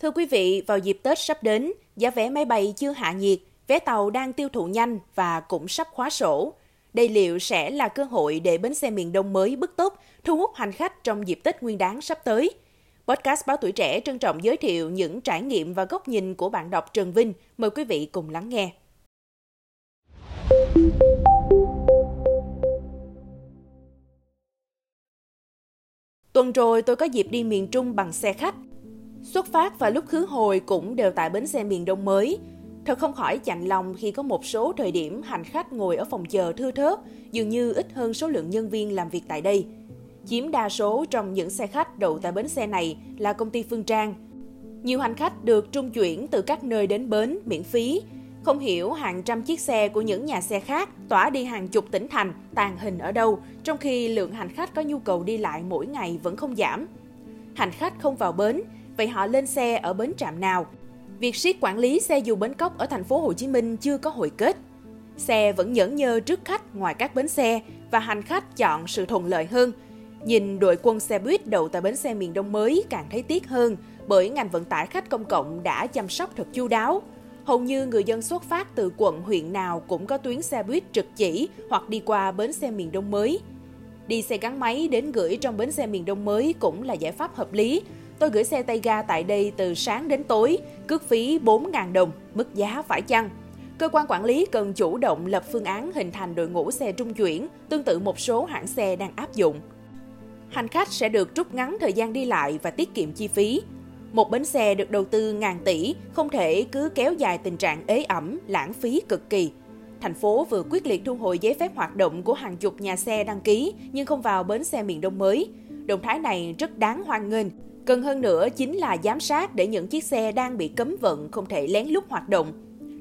[0.00, 3.38] Thưa quý vị, vào dịp Tết sắp đến, giá vé máy bay chưa hạ nhiệt,
[3.66, 6.54] vé tàu đang tiêu thụ nhanh và cũng sắp khóa sổ.
[6.94, 10.36] Đây liệu sẽ là cơ hội để bến xe miền Đông mới bứt tốc, thu
[10.36, 12.50] hút hành khách trong dịp Tết Nguyên đán sắp tới?
[13.06, 16.48] Podcast Báo Tuổi Trẻ trân trọng giới thiệu những trải nghiệm và góc nhìn của
[16.48, 17.32] bạn đọc Trần Vinh.
[17.58, 18.72] Mời quý vị cùng lắng nghe.
[26.32, 28.54] Tuần rồi tôi có dịp đi miền Trung bằng xe khách.
[29.34, 32.38] Xuất phát và lúc khứ hồi cũng đều tại bến xe miền Đông mới.
[32.84, 36.04] Thật không khỏi chạnh lòng khi có một số thời điểm hành khách ngồi ở
[36.04, 36.98] phòng chờ thưa thớt,
[37.32, 39.66] dường như ít hơn số lượng nhân viên làm việc tại đây.
[40.26, 43.62] Chiếm đa số trong những xe khách đậu tại bến xe này là công ty
[43.62, 44.14] Phương Trang.
[44.82, 48.02] Nhiều hành khách được trung chuyển từ các nơi đến bến miễn phí.
[48.42, 51.84] Không hiểu hàng trăm chiếc xe của những nhà xe khác tỏa đi hàng chục
[51.90, 55.38] tỉnh thành tàn hình ở đâu, trong khi lượng hành khách có nhu cầu đi
[55.38, 56.86] lại mỗi ngày vẫn không giảm.
[57.54, 58.60] Hành khách không vào bến,
[58.96, 60.66] vậy họ lên xe ở bến trạm nào?
[61.18, 63.98] Việc siết quản lý xe dù bến cóc ở thành phố Hồ Chí Minh chưa
[63.98, 64.56] có hồi kết.
[65.16, 69.06] Xe vẫn nhẫn nhơ trước khách ngoài các bến xe và hành khách chọn sự
[69.06, 69.72] thuận lợi hơn.
[70.24, 73.48] Nhìn đội quân xe buýt đậu tại bến xe miền Đông mới càng thấy tiếc
[73.48, 77.02] hơn bởi ngành vận tải khách công cộng đã chăm sóc thật chu đáo.
[77.44, 80.84] Hầu như người dân xuất phát từ quận, huyện nào cũng có tuyến xe buýt
[80.92, 83.40] trực chỉ hoặc đi qua bến xe miền Đông mới.
[84.06, 87.12] Đi xe gắn máy đến gửi trong bến xe miền Đông mới cũng là giải
[87.12, 87.82] pháp hợp lý
[88.18, 92.12] Tôi gửi xe tay ga tại đây từ sáng đến tối, cước phí 4.000 đồng,
[92.34, 93.30] mức giá phải chăng?
[93.78, 96.92] Cơ quan quản lý cần chủ động lập phương án hình thành đội ngũ xe
[96.92, 99.60] trung chuyển, tương tự một số hãng xe đang áp dụng.
[100.48, 103.62] Hành khách sẽ được rút ngắn thời gian đi lại và tiết kiệm chi phí.
[104.12, 107.84] Một bến xe được đầu tư ngàn tỷ không thể cứ kéo dài tình trạng
[107.86, 109.50] ế ẩm, lãng phí cực kỳ.
[110.00, 112.96] Thành phố vừa quyết liệt thu hồi giấy phép hoạt động của hàng chục nhà
[112.96, 115.48] xe đăng ký nhưng không vào bến xe miền Đông mới.
[115.86, 117.46] Động thái này rất đáng hoan nghênh
[117.86, 121.28] Cần hơn nữa chính là giám sát để những chiếc xe đang bị cấm vận
[121.32, 122.52] không thể lén lút hoạt động.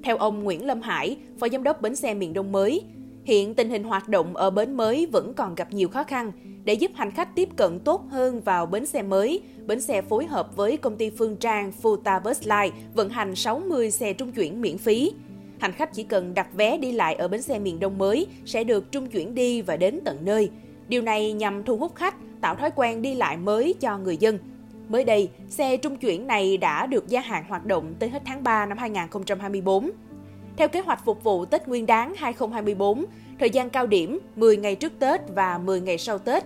[0.03, 2.84] Theo ông Nguyễn Lâm Hải, Phó Giám đốc Bến xe miền Đông mới,
[3.23, 6.32] hiện tình hình hoạt động ở bến mới vẫn còn gặp nhiều khó khăn.
[6.66, 10.26] Để giúp hành khách tiếp cận tốt hơn vào bến xe mới, bến xe phối
[10.26, 14.61] hợp với công ty Phương Trang Futa Bus Line vận hành 60 xe trung chuyển
[14.61, 15.11] miễn phí.
[15.60, 18.64] Hành khách chỉ cần đặt vé đi lại ở bến xe miền Đông mới sẽ
[18.64, 20.49] được trung chuyển đi và đến tận nơi.
[20.88, 24.39] Điều này nhằm thu hút khách, tạo thói quen đi lại mới cho người dân.
[24.89, 28.44] Mới đây, xe trung chuyển này đã được gia hạn hoạt động tới hết tháng
[28.44, 29.92] 3 năm 2024.
[30.58, 33.05] Theo kế hoạch phục vụ Tết Nguyên đán 2024,
[33.39, 36.43] thời gian cao điểm 10 ngày trước Tết và 10 ngày sau Tết,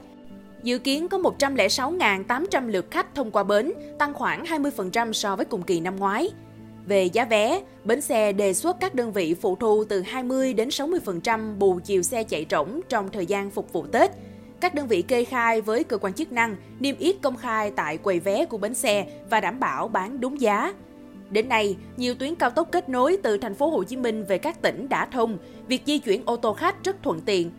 [0.63, 5.61] dự kiến có 106.800 lượt khách thông qua bến, tăng khoảng 20% so với cùng
[5.61, 6.29] kỳ năm ngoái.
[6.85, 10.69] Về giá vé, bến xe đề xuất các đơn vị phụ thu từ 20 đến
[10.69, 14.11] 60% bù chiều xe chạy trống trong thời gian phục vụ Tết–
[14.61, 17.97] các đơn vị kê khai với cơ quan chức năng, niêm yết công khai tại
[17.97, 20.73] quầy vé của bến xe và đảm bảo bán đúng giá.
[21.29, 24.37] Đến nay, nhiều tuyến cao tốc kết nối từ thành phố Hồ Chí Minh về
[24.37, 27.51] các tỉnh đã thông, việc di chuyển ô tô khách rất thuận tiện.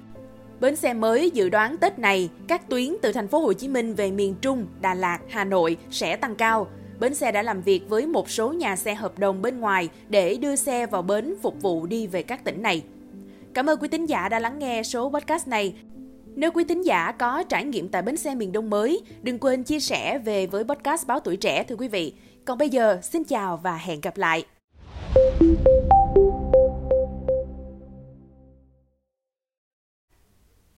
[0.60, 3.94] Bến xe mới dự đoán Tết này, các tuyến từ thành phố Hồ Chí Minh
[3.94, 6.66] về miền Trung, Đà Lạt, Hà Nội sẽ tăng cao.
[7.00, 10.36] Bến xe đã làm việc với một số nhà xe hợp đồng bên ngoài để
[10.36, 12.82] đưa xe vào bến phục vụ đi về các tỉnh này.
[13.54, 15.74] Cảm ơn quý tín giả đã lắng nghe số podcast này.
[16.38, 19.62] Nếu quý thính giả có trải nghiệm tại bến xe miền Đông mới, đừng quên
[19.62, 22.14] chia sẻ về với podcast Báo Tuổi Trẻ thưa quý vị.
[22.44, 24.44] Còn bây giờ, xin chào và hẹn gặp lại.